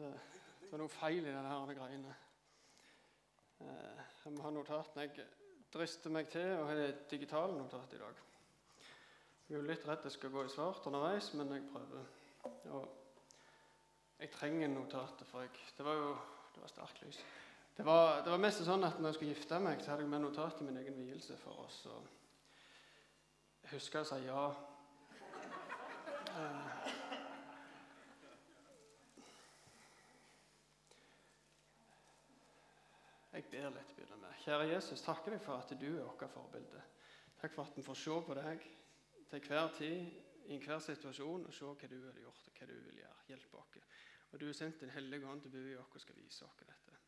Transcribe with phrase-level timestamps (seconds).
[0.00, 2.12] Det, var noe feil i denne her greiene.
[3.60, 5.04] Eh, jeg må ha notatene.
[5.10, 5.26] Jeg
[5.74, 8.22] drister meg til å ha digitale notat i dag.
[9.50, 12.08] Jeg er litt redd jeg skal gå i svart underveis, men jeg prøver.
[12.78, 12.88] Og
[14.22, 16.14] jeg trenger notatet, for jeg, det var jo
[16.54, 17.20] det var sterkt lys.
[17.76, 20.14] Det var, det var mest sånn at når jeg skulle gifte meg, så hadde jeg
[20.14, 21.82] med notat til min egen vielse for oss
[23.66, 24.48] Jeg husker å si ja.
[26.30, 26.79] Eh,
[33.40, 34.32] Jeg ber litt begynne med.
[34.42, 36.80] Kjære Jesus, takker deg for at du er vårt forbilde.
[37.40, 38.66] Takk for at vi får se på deg
[39.30, 40.10] til hver tid,
[40.50, 43.22] i enhver situasjon, og se hva du har gjort, og hva du vil gjøre.
[43.30, 43.78] Hjelp oss.
[44.30, 46.44] Og du har sendt Din hellige ånd til å bo i oss og skal vise
[46.44, 46.98] oss dette.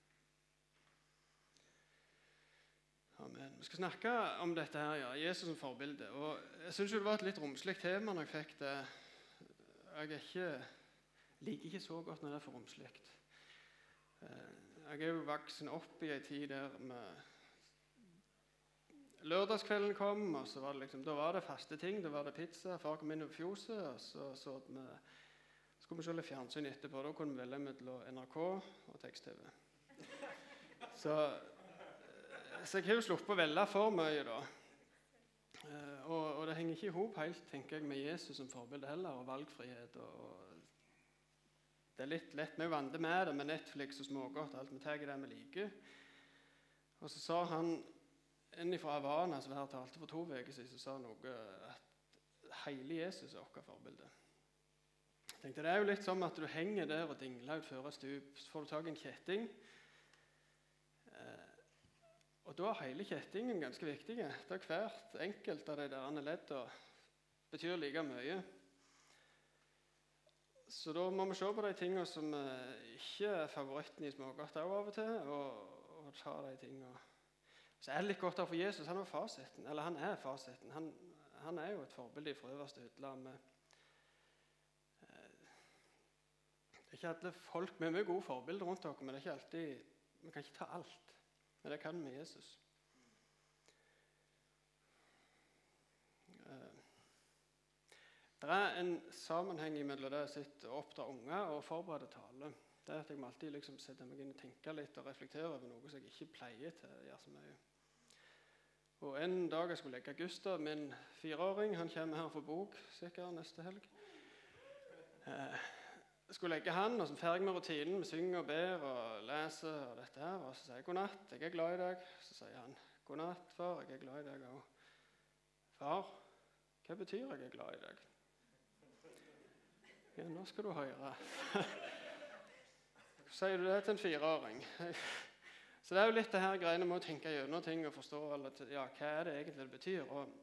[3.26, 3.52] Amen.
[3.58, 6.08] Vi skal snakke om dette her, ja, Jesus som forbilde.
[6.16, 8.76] Og Jeg syns det var et litt romslig tema når jeg fikk det.
[9.98, 10.50] Jeg ikke,
[11.44, 12.92] liker ikke så godt når det er for romslig.
[14.92, 17.20] Jeg er jo voksen opp i ei tid der med
[19.24, 22.02] Lørdagskvelden kom, og var liksom, da var det faste ting.
[22.04, 22.76] Da var det pizza.
[22.76, 24.84] Far kom inn over fjoset, og så, så vi,
[25.80, 27.06] skulle vi se litt fjernsyn etterpå.
[27.06, 29.40] Da kunne vi velge mellom NRK og tekst-TV.
[30.92, 31.16] Så,
[32.64, 34.38] så, jeg har jo sluppet å velge for mye, da.
[35.62, 38.92] Eh, og, og det henger ikke i hop helt tenker jeg, med Jesus som forbilde
[38.92, 39.96] heller, og valgfrihet.
[40.04, 40.41] og
[41.96, 42.54] det er litt lett.
[42.56, 44.54] Vi er vant med det med Netflix og smågodt.
[44.58, 45.70] alt Vi tar det vi liker.
[47.02, 47.74] Og så sa han
[48.60, 51.34] en Havana som her talte for to uker siden, så sa noe
[51.68, 51.88] at
[52.66, 54.08] hele Jesus er vårt forbilde.
[55.32, 57.94] Jeg tenkte, Det er jo litt som at du henger der og dingler utfor et
[57.94, 58.38] stup.
[58.38, 59.48] Så får du tak i en kjetting.
[61.12, 61.52] Eh,
[62.44, 64.18] og da er hele kjettingen ganske viktig.
[64.48, 66.66] Da hvert enkelt av de der leddene
[67.50, 68.42] betyr like mye.
[70.72, 74.56] Så da må vi se på de tingene som eh, ikke er favoritten i smågodt
[74.56, 77.00] av og til, og, og ta de tingene
[77.82, 78.86] så er det litt godt for Jesus.
[78.86, 79.66] Han er fasiten.
[79.66, 80.70] Eller han er fasiten.
[80.70, 80.92] Han,
[81.42, 83.32] han er jo et forbilde fra øverste hylle.
[85.02, 85.32] Eh,
[86.70, 89.24] det er ikke alle folk Vi er mye gode forbilder rundt dere, men det er
[89.24, 89.82] ikke alltid,
[90.22, 91.16] vi kan ikke ta alt.
[91.62, 92.52] Men det kan vi med Jesus.
[98.48, 100.22] Det er en sammenheng mellom det
[100.66, 102.48] å oppdra unger og forberede tale.
[102.86, 105.46] Det er at Jeg må alltid liksom sette meg inn og tenke litt og reflektere
[105.46, 107.54] over noe som jeg ikke pleier til å gjøre så mye.
[109.02, 113.34] Og En dag jeg skulle legge Gustav, min fireåring Han kommer her for bok sikkert
[113.34, 113.88] neste helg.
[115.26, 115.62] Eh,
[116.28, 118.00] jeg skulle legge han, og så ferdig med rutinen.
[118.00, 119.80] Vi synger og ber og leser.
[119.86, 122.06] Og dette her, og så sier jeg 'god natt, jeg er glad i deg'.
[122.20, 124.62] Så sier han 'god natt, far, jeg er glad i deg òg'.
[125.78, 126.08] 'Far,
[126.86, 128.11] hva betyr 'jeg er glad i deg'?
[130.16, 131.14] Ja, nå skal du høre.
[133.32, 134.58] Sier du det til en fireåring?
[135.82, 138.20] Så det er jo litt det her greiene med å tenke gjennom ting og forstå
[138.36, 140.12] eller, ja, hva er det egentlig det betyr.
[140.12, 140.36] Og,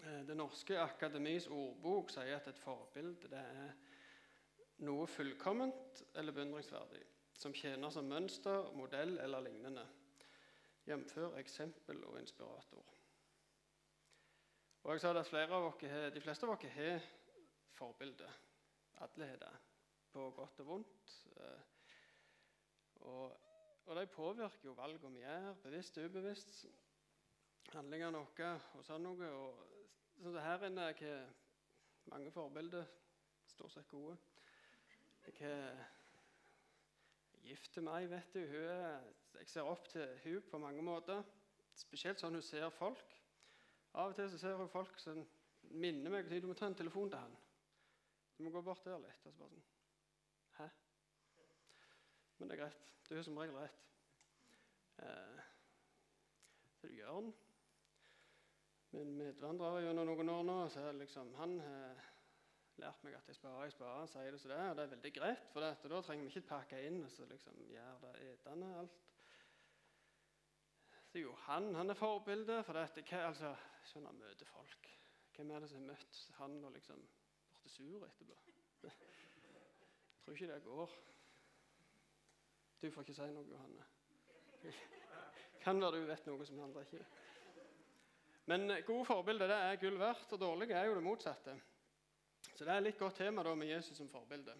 [0.00, 3.70] eh, det norske akademis ordbok sier at et forbilde det er
[4.88, 7.04] noe fullkomment eller beundringsverdig
[7.36, 9.84] som tjener som mønster, modell eller lignende.
[10.88, 11.18] Jf.
[11.36, 12.94] eksempel og inspirator.
[14.82, 17.10] Og jeg sa at dere, De fleste av dere har
[17.76, 18.28] forbilde.
[19.00, 19.52] Alle har det,
[20.12, 21.14] på godt og vondt.
[21.36, 21.62] Eh,
[23.10, 23.38] og
[23.90, 26.58] og de påvirker jo valgene vi gjør, bevisst og ubevisst.
[27.72, 29.30] Handlingene våre og sånn noe.
[29.34, 29.64] Og,
[30.22, 31.24] så her inne har
[32.12, 32.86] mange forbilder.
[33.50, 34.14] Stort sett gode.
[35.26, 35.82] Jeg er
[37.42, 38.44] gift til meg, vet du.
[38.60, 41.26] Er, jeg ser opp til hun på mange måter.
[41.74, 43.18] Spesielt sånn hun ser folk.
[43.98, 45.24] Av og til så ser hun folk som
[45.70, 47.38] minner meg om du må ta en telefon til han.
[48.40, 49.26] Du må gå bort der litt.
[49.26, 49.64] og så bare sånn,
[50.56, 50.66] Hæ?
[52.38, 52.86] Men det er greit.
[53.04, 53.82] Du har som regel rett.
[54.96, 55.42] Eh,
[56.78, 57.28] så er det Jørn.
[58.96, 60.56] Min medvandrer gjennom noen år nå.
[60.72, 62.00] så er liksom, Han har
[62.80, 64.08] lært meg at jeg sparer, jeg sparer.
[64.08, 65.46] sier det som det er, og det er veldig greit.
[65.52, 69.00] For det, da trenger vi ikke pakke inn og så liksom gjøre det etende alt.
[71.12, 72.64] Så jo, han, han er forbildet.
[72.64, 73.52] For dette, hva, altså,
[73.92, 74.94] sånn han møter folk.
[75.36, 77.10] Hvem er det som har møtt han og liksom
[77.60, 78.36] blitt sur etterpå?
[78.82, 80.98] Jeg tror ikke det går.
[82.82, 83.86] Du får ikke si noe, Johanne.
[85.60, 87.06] Kan være du vet noe som andre ikke
[88.48, 91.54] Men gode forbilder det er gull verdt, og dårlige er jo det motsatte.
[92.54, 94.54] Så det er et litt godt tema da med Jesus som forbilde.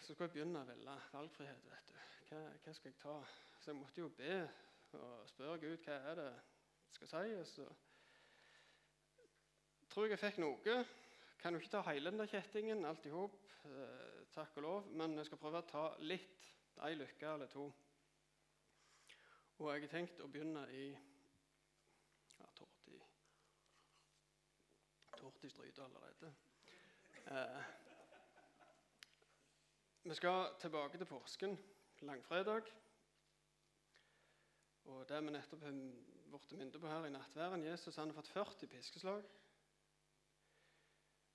[0.00, 1.70] Så skal jeg begynne å velge valgfrihet.
[1.70, 1.94] vet du.
[2.28, 3.14] Hva, hva, skal jeg ta?
[3.60, 4.36] Så jeg måtte jo be
[4.98, 7.34] og spørre Gud hva er det jeg skal si.
[7.38, 7.66] Og så
[9.90, 10.80] tror jeg jeg fikk noe.
[11.40, 15.16] kan jo ikke ta hele den kjettingen alt i hop, eh, takk og lov, men
[15.16, 16.50] jeg skal prøve å ta litt,
[16.84, 17.64] ei lykke eller to.
[19.58, 20.84] Og jeg har tenkt å begynne i
[22.38, 23.00] ja, Torti
[25.16, 26.30] Torti stryter allerede.
[27.26, 27.62] Eh,
[30.02, 31.58] vi skal tilbake til påsken,
[32.00, 32.70] langfredag.
[34.84, 35.76] Og det vi nettopp har
[36.30, 39.28] blitt minnet på her i nattværen Jesus han har fått 40 piskeslag.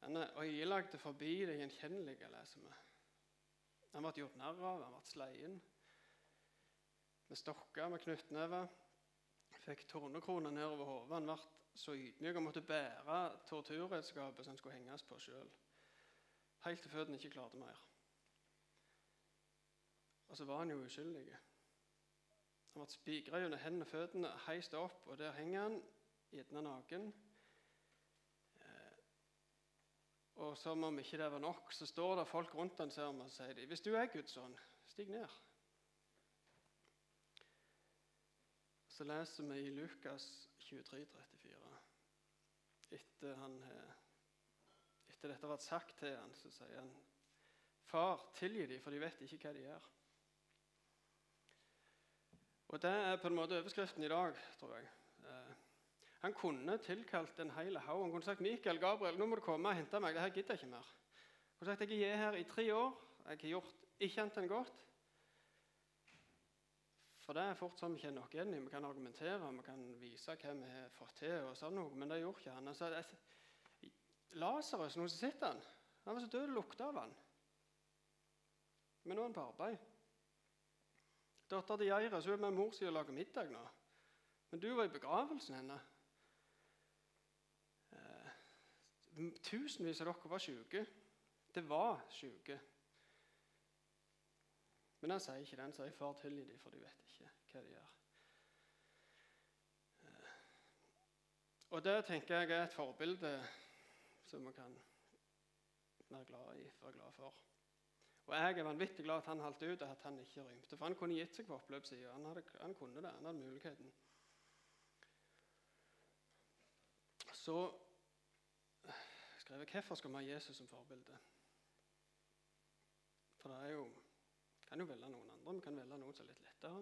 [0.06, 2.74] Han er øyelagte forbi det gjenkjennelige, leser vi.
[3.96, 5.56] Han ble gjort narr av, han ble sleien.
[7.30, 8.68] Med stokker, med knyttnever.
[9.66, 11.16] Fikk tornekrone nedover hodet.
[11.18, 11.38] Han ble
[11.76, 13.20] så ydmyk og måtte bære
[13.50, 15.50] torturredskapet som skulle henges på sjøl.
[16.66, 17.82] Helt til føttene ikke klarte mer.
[20.28, 21.26] Og så var han jo uskyldig.
[22.74, 25.76] Han ble spigra gjennom hendene og føttene, heist opp, og der henger han,
[26.36, 27.06] gjerne naken.
[28.60, 28.98] Eh,
[30.36, 33.32] og som om ikke det var nok, så står det folk rundt han ser og
[33.32, 34.56] sier de, hvis du er Guds sønn,
[34.92, 35.38] stig ned.
[38.96, 40.28] Så leser vi i Lukas
[40.60, 41.80] 23, 34.
[42.96, 43.58] Etter, han,
[45.10, 46.94] etter dette har vært sagt til han, så sier han
[47.86, 49.90] Far, tilgi dem, for de vet ikke hva de gjør.
[52.74, 54.88] Og Det er på en måte overskriften i dag, tror jeg.
[56.26, 58.02] Han kunne tilkalt en hel haug.
[58.02, 60.16] Han kunne sagt 'Mikael, Gabriel, nå må du komme og hente meg.
[60.16, 62.96] Det her gidder jeg ikke mer.' Han kunne sagt 'Jeg er her i tre år.
[63.20, 64.82] Jeg har gjort ikke annet enn godt.'
[67.26, 68.60] For det er fort sånn vi kjenner oss igjen i.
[68.60, 72.10] Vi kan argumentere vi kan vise hva vi har fått til, og sånn noe, men
[72.10, 72.68] det gjorde ikke han.
[72.68, 73.06] Altså,
[74.42, 75.62] Lasarus, nå sitter han.
[76.06, 77.16] Han var så død det lukta av han.
[79.04, 79.78] Men nå er han på arbeid.
[81.50, 83.68] Dattera til Jairus er med mor si og lager middag nå.
[84.52, 85.92] Men du var i begravelsen hennes.
[87.92, 88.30] Eh,
[89.44, 90.86] tusenvis av dere var syke.
[91.56, 92.60] Det var syke.
[95.00, 95.64] Men han sier ikke det.
[95.64, 97.94] Han sier 'far, tilgi dem, for de vet ikke hva de gjør'.
[100.04, 100.32] Eh,
[101.70, 103.34] og det tenker jeg er et forbilde
[104.26, 104.80] som vi kan
[106.10, 107.36] være glad i, være glad for.
[108.26, 110.78] Og jeg er vanvittig glad at han holdt ut, og at han ikke rømte.
[110.78, 112.12] For han kunne gitt seg på oppløpssida.
[112.12, 112.26] Han,
[112.62, 113.12] han kunne det.
[113.12, 113.94] Han hadde muligheten.
[117.34, 117.85] Så
[119.46, 121.18] skrev jeg hvorfor skal vi ha Jesus som forbilde.
[123.38, 123.86] For det er jo
[124.66, 125.54] kan jo velge noen andre.
[125.54, 126.80] Vi kan velge noen som er litt lettere.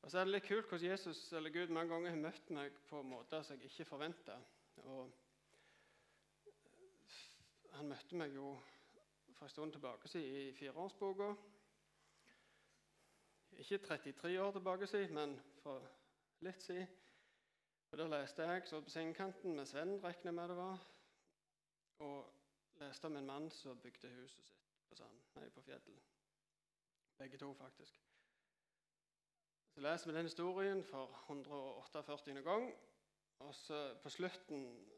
[0.00, 2.78] Og så er det litt kult hvordan Jesus eller Gud mange ganger har møtt meg
[2.88, 4.38] på måter som jeg ikke forventa.
[7.76, 8.54] Han møtte meg jo
[9.36, 11.28] for en stund tilbake siden i fireårsboka.
[13.60, 15.84] Ikke 33 år tilbake siden, men for
[16.46, 16.88] litt siden.
[17.90, 20.86] Og Der leste jeg så på sengekanten med Sven, regner med det var,
[21.98, 22.32] og
[22.80, 26.02] leste om en mann som bygde huset sitt på sand, nei, på fjellet.
[27.18, 28.02] Begge to, faktisk.
[29.74, 32.42] Så leser vi den historien for 148.
[32.42, 32.74] gang.
[33.38, 34.88] Og så på slutten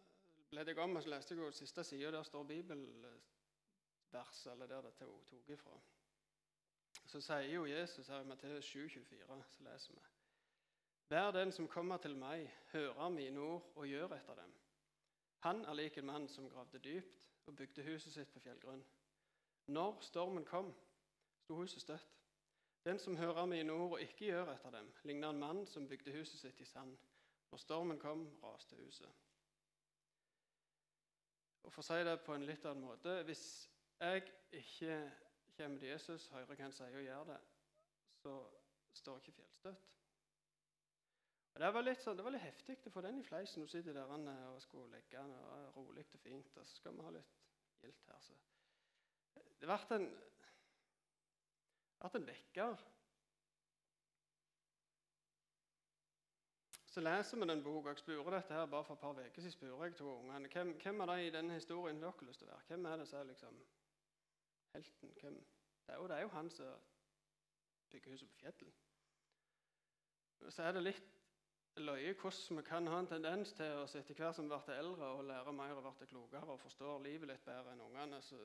[0.51, 2.11] ble det om, og så leste jeg jo siste sida.
[2.11, 5.81] Der står bibelvers, eller der det tok ifra.
[7.07, 10.18] Så sier jo Jesus her i Matteus 7,24, så leser vi
[11.09, 14.53] Vær den som kommer til meg, hører mine ord og gjør etter dem.
[15.39, 18.85] Han er lik en mann som gravde dypt og bygde huset sitt på fjellgrunn.
[19.67, 20.75] Når stormen kom,
[21.41, 22.15] sto huset støtt.
[22.85, 26.13] Den som hører mine ord og ikke gjør etter dem, ligner en mann som bygde
[26.13, 26.97] huset sitt i sand.
[27.51, 29.09] Når stormen kom, raste huset.
[31.63, 33.43] Og For å si det på en litt annen måte Hvis
[34.01, 34.23] jeg
[34.53, 34.95] ikke
[35.57, 37.39] kommer til Jesus, hører hva han sier og gjør det,
[38.23, 38.35] så
[38.95, 39.98] står ikke fjellstøtt.
[41.59, 43.65] Det var litt, sånn, litt heftig å få den i fleisen.
[43.65, 46.55] Nå sitter der og skulle legge den, og rolig og fint.
[46.55, 47.33] Og så skal vi ha litt
[47.83, 48.21] gildt her.
[48.23, 48.37] Så.
[49.59, 50.07] Det ble en,
[51.99, 52.87] ble en vekker.
[56.87, 57.91] Så leser vi den boka.
[57.91, 59.57] Jeg spurte dette her bare for et par uker siden.
[59.59, 62.49] spurte jeg to ungene hvem, hvem av de i denne historien dere har lyst til
[62.49, 62.67] å være.
[62.71, 63.61] Hvem er det som er liksom
[64.79, 65.15] helten?
[65.21, 65.45] Hvem?
[65.87, 66.91] Det er, jo, det er jo han som
[67.91, 68.85] bygger huset på fjellet.
[70.55, 71.18] Så er det litt
[71.81, 75.11] løye hvordan vi kan ha en tendens til å etter hvert som vi blir eldre
[75.17, 78.39] og lærer mer og blir klokere og forstår livet litt bedre enn ungene, så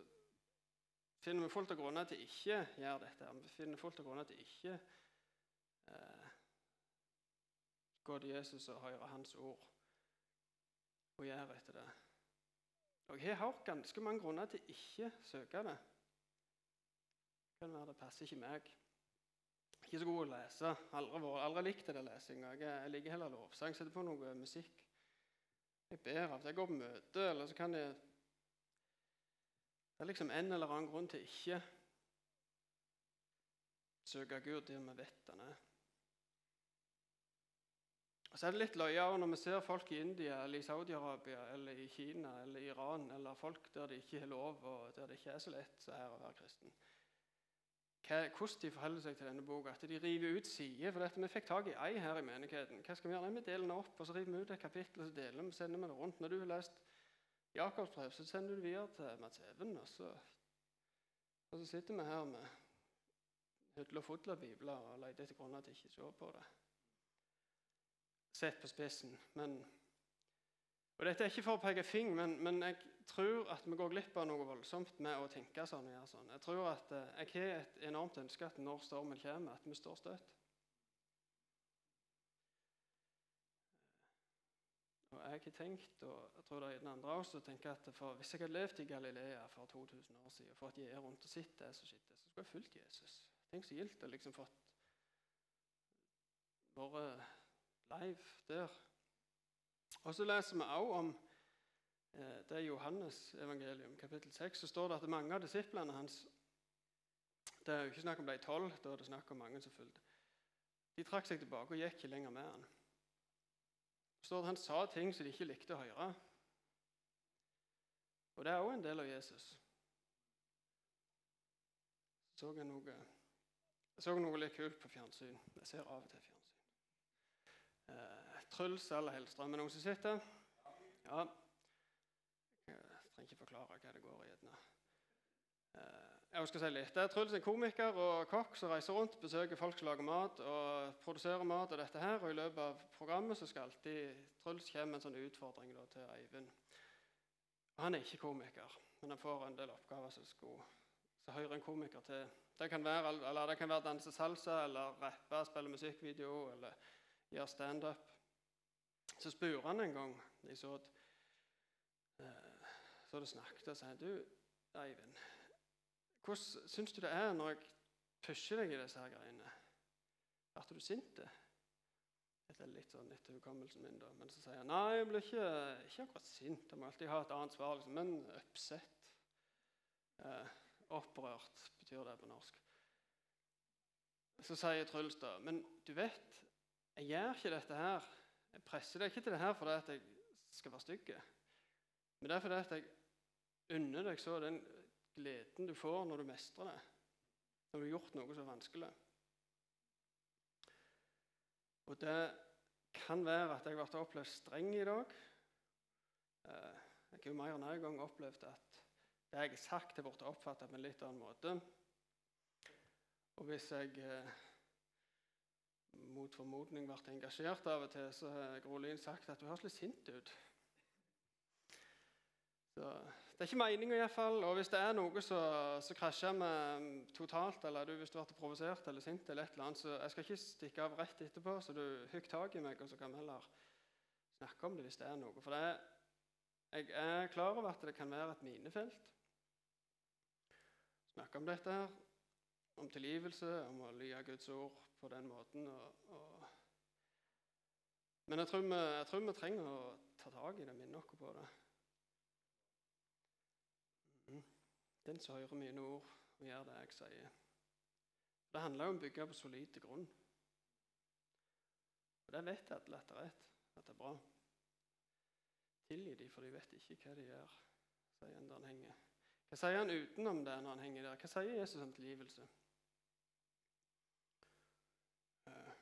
[1.23, 3.29] finner vi fullt av grunner til ikke gjøre dette.
[3.43, 4.73] Vi finner fullt av grunner til ikke
[5.93, 6.27] eh,
[8.03, 9.69] gå til Jesus og høre hans ord
[11.17, 11.89] og gjøre etter det.
[13.13, 15.77] Og Jeg har ganske mange grunner til ikke søke det
[17.63, 18.65] kan være det passer ikke meg.
[19.93, 20.69] Ikke så god å lese.
[20.97, 22.55] Aldri, aldri likt det lesinga.
[22.57, 23.75] Jeg, jeg liker heller lovsang.
[23.77, 24.79] Setter på noe musikk.
[25.91, 26.47] Jeg ber av.
[26.50, 27.91] Jeg går på møte, eller så kan jeg
[29.93, 31.59] Det er liksom en eller annen grunn til ikke
[34.09, 35.62] søke Gud der vi vet han er.
[38.31, 41.43] Og Så er det litt løye når vi ser folk i India eller i Saudi-Arabia
[41.53, 45.21] eller i Kina eller Iran eller folk der det ikke er lov og der det
[45.21, 46.73] ikke er så lett så her å være kristen.
[48.07, 49.69] Hvordan de forholder seg til denne boka.
[49.69, 50.91] At de river ut sider.
[50.91, 52.81] For dette, vi fikk tak i ei her i menigheten.
[52.83, 53.31] Hva skal Vi gjøre?
[53.33, 55.51] Vi deler den opp, og så river vi ut et kapittel og så deler vi,
[55.51, 56.19] sender vi det rundt.
[56.19, 56.74] Når du har lest
[57.55, 59.77] Jakobs brev, så sender du det videre til Mats Even.
[59.77, 60.12] Og så,
[61.51, 62.45] og så sitter vi her med
[63.75, 66.43] hylle og fulle bibler og leter etter grunner til ikke å se på det.
[68.33, 69.17] Sett på spissen.
[69.33, 69.63] Men,
[70.98, 73.89] og Dette er ikke for å peke fing, men, men jeg tror at vi går
[73.89, 76.29] glipp av noe voldsomt med å tenke sånn og gjøre sånn.
[76.36, 79.75] Jeg tror at eh, jeg har et enormt ønske at når stormen kommer, at vi
[79.77, 80.29] står støtt.
[85.13, 87.89] Og jeg har tenkt, og jeg tror det er den andre også, å tenke at
[87.93, 91.27] for hvis jeg hadde levd i Galilea for 2000 år siden og fått gjøre rundt
[91.27, 93.19] og sett det som skjedde, så skulle jeg fulgt Jesus.
[93.51, 94.63] Tenk så gildt å liksom fått
[96.74, 97.22] vært
[97.93, 98.81] live der.
[100.03, 101.13] Og så leser vi også om
[102.13, 106.27] det er Johannes evangelium, kapittel 6, så står det at mange av disiplene hans
[107.65, 109.72] Det er jo ikke snakk om de tolv, da er det snakk om mange som
[109.72, 110.01] fulgte.
[110.96, 112.65] De trakk seg tilbake og gikk ikke lenger med han.
[114.22, 116.13] Så står det at Han sa ting som de ikke likte å høre.
[118.36, 119.48] Og det er òg en del av Jesus.
[122.36, 122.96] Så jeg noe,
[123.96, 125.38] jeg så noe litt kult på fjernsyn.
[125.55, 126.34] Jeg ser av og til fjernsyn.
[127.93, 130.20] Eh, Truls eller Hellstrøm, er noen som sitter?
[131.05, 131.25] Ja.
[133.13, 134.27] Jeg trenger ikke forklare hva det går i.
[134.27, 134.58] gjerne.
[135.74, 136.93] Eh, jeg skal si litt.
[136.96, 140.39] Det er Truls en komiker og kokk som reiser rundt, besøker folk som lager mat
[140.39, 141.72] og produserer mat.
[141.72, 145.20] og dette her, og I løpet av programmet så skal alltid Truls komme en sånn
[145.27, 146.50] utfordring da, til Eivind.
[147.77, 150.65] Han er ikke komiker, men han får en del oppgaver som, skulle,
[151.22, 152.25] så hører en komiker til.
[152.60, 156.74] Det kan være, eller det kan være danse salsa, eller rappe, spille musikkvideo eller
[157.29, 158.10] gjøre standup.
[159.20, 160.79] Så spurte han en gang de så,
[163.13, 164.25] så du snakket, og sier du,
[164.82, 165.17] Eivind,
[166.25, 167.60] hvordan syns du det er når jeg
[168.25, 169.51] pusher deg i disse her greiene?
[170.55, 171.20] Blir du sint?
[172.48, 174.10] Dette er litt sånn etter hukommelsen min, da.
[174.17, 175.50] Men så sier han nei, jeg blir ikke,
[175.91, 176.72] ikke akkurat sint.
[176.72, 177.75] Jeg må alltid ha et annet svar.
[177.77, 178.00] Liksom.
[178.00, 178.98] Men oppsett.
[180.25, 180.50] Eh,
[180.98, 182.65] opprørt betyr det på norsk.
[184.41, 186.41] Så sier Truls da Men du vet,
[186.98, 188.10] jeg gjør ikke dette her.
[188.58, 190.03] Jeg presser deg ikke til det her fordi jeg
[190.58, 191.15] skal være stygg.
[192.20, 192.89] Men det er fordi jeg
[193.77, 194.60] unner deg så den
[195.15, 196.80] gleden du får når du mestrer det.
[197.72, 198.89] Når du har gjort noe så vanskelig.
[201.92, 202.18] Og det
[202.94, 205.15] kan være at jeg ble opplevd streng i dag.
[206.48, 208.80] Eh, jeg har jo mer enn én gang opplevd at
[209.34, 211.56] det jeg har sagt, har blitt oppfattet på en litt annen måte.
[213.42, 214.34] Og hvis jeg eh,
[216.13, 219.75] mot formodning ble engasjert av og til, så har Grolin sagt at du høres litt
[219.75, 220.34] sint ut.
[222.74, 222.89] Så
[223.43, 224.38] Det er ikke meninga iallfall.
[224.47, 226.51] Og hvis det er noe så krasjer vi
[227.12, 230.12] totalt, eller du, hvis du blir provosert eller sint, eller et eller annet, så jeg
[230.12, 231.81] skal ikke stikke av rett etterpå, så du
[232.13, 233.50] hugg tak i meg, og så kan vi heller
[234.38, 235.43] snakke om det hvis det er noe.
[235.43, 235.59] For det,
[236.71, 238.95] jeg er klar over at det kan være et minefelt.
[241.12, 241.91] Snakke om dette her,
[242.79, 245.67] om tilgivelse, om å lye Guds ord på den måten.
[245.67, 246.47] Og, og
[248.31, 249.77] men jeg tror, vi, jeg tror, vi, trenger å
[250.23, 251.45] ta tak i det, minne oss på det.
[255.05, 257.31] Den som hører mine ord og gjør det jeg sier.
[258.53, 260.05] Det handler om å bygge på solid grunn.
[262.25, 264.13] Og Det vet alle at det er rett, at det er bra.
[265.88, 267.55] Tilgi dem, for de vet ikke hva de gjør,
[268.19, 269.01] sier han der han henger.
[269.50, 271.17] Hva sier han utenom det når han henger der?
[271.22, 272.48] Hva sier Jesus om tilgivelse?
[275.50, 275.74] Eh,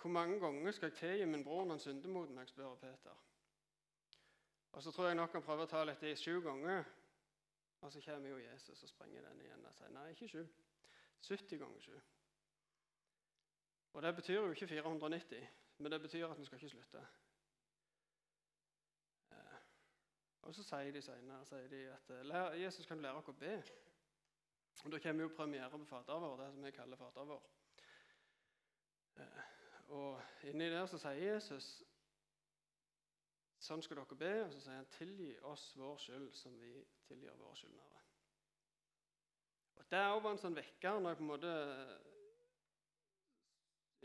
[0.00, 3.26] hvor mange ganger skal jeg tilgi min bror når han synder mot meg, spør Peter.
[4.72, 6.84] Og så tror jeg nok han prøver å ta litt i sju ganger.
[7.80, 10.42] Og så kommer jo Jesus og sprenger den igjen og sier nei, ikke sju.
[11.28, 12.00] 70 ganger sju.
[13.92, 15.46] Og det betyr jo ikke 490,
[15.78, 17.06] men det betyr at vi skal ikke slutte.
[19.30, 19.60] Eh,
[20.42, 23.56] og så sier de senere sier de at eh, Jesus kan lære oss å be.
[24.84, 27.48] Og Da kommer jo premiere på Fader vår, det som vi kaller Fader vår.
[29.16, 29.42] Eh,
[29.88, 31.82] og inni der så sier Jesus
[33.60, 36.72] Sånn skal dere be, og så sier han tilgi oss vår skyld som vi
[37.04, 38.04] tilgir våre skyldnere.
[39.76, 41.52] Og Det er også en sånn vekker når jeg på en måte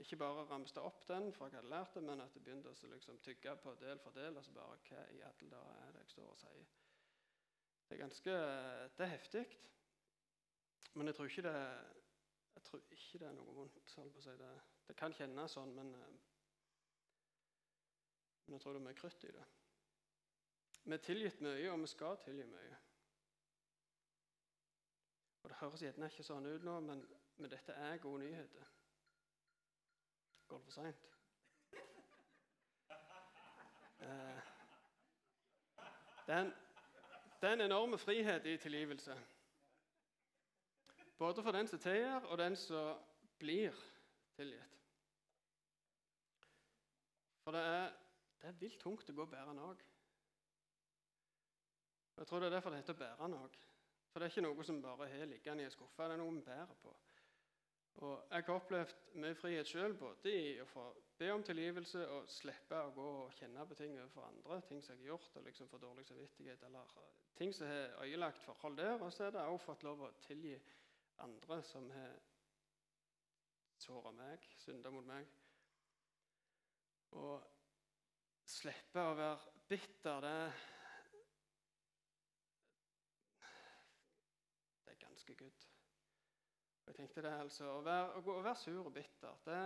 [0.02, 2.90] ikke bare ramste opp den, for jeg hadde lært det, men at jeg begynte å
[2.92, 4.36] liksom, tygge på del for del.
[4.36, 6.74] og så bare, Hva i alle dager er det jeg står og sier?
[7.88, 8.36] Det er ganske
[8.98, 9.46] det er heftig.
[10.96, 11.56] Men jeg tror ikke det,
[12.56, 13.80] jeg tror ikke det er noe vondt.
[13.96, 14.52] Det,
[14.88, 16.35] det, kan kjennes sånn, men, eh,
[18.46, 19.46] men jeg tror det er mye krutt i det.
[20.86, 22.78] Vi er tilgitt mye, og vi skal tilgi mye.
[25.44, 27.02] Og Det høres gjerne ikke sånn ut nå, men,
[27.38, 28.70] men dette er gode nyheter.
[30.48, 31.12] Går det for seint?
[34.06, 34.40] Eh,
[36.28, 36.40] det,
[37.42, 39.18] er en enorm frihet i tilgivelse.
[41.18, 42.98] Både for den som tilgir, og den som
[43.38, 43.74] blir
[44.36, 44.82] tilgitt.
[47.44, 47.92] For det er,
[48.46, 49.76] det er vilt tungt å gå og bære noe.
[52.16, 53.56] Jeg tror det er derfor det heter 'bære noe'.
[54.12, 56.36] For det er ikke noe som bare har liggende i en skuffe, det er noe
[56.36, 56.94] vi bærer på.
[57.94, 60.84] Og Jeg har opplevd mye frihet sjøl, både i å få
[61.18, 64.96] be om tilgivelse og slippe å gå og kjenne på ting overfor andre, ting som
[64.96, 66.94] jeg har gjort, og liksom for dårlig samvittighet, eller
[67.36, 69.02] ting som har øyelagt forhold der.
[69.02, 70.60] Og så er det òg fått lov å tilgi
[71.18, 72.14] andre som har
[73.78, 75.28] såra meg, synda mot meg.
[77.12, 77.55] Og
[78.46, 80.38] slippe å være bitter, det
[84.86, 85.68] Det er ganske good.
[86.86, 89.62] Jeg tenkte det altså, Å være, å, være sur og bitter det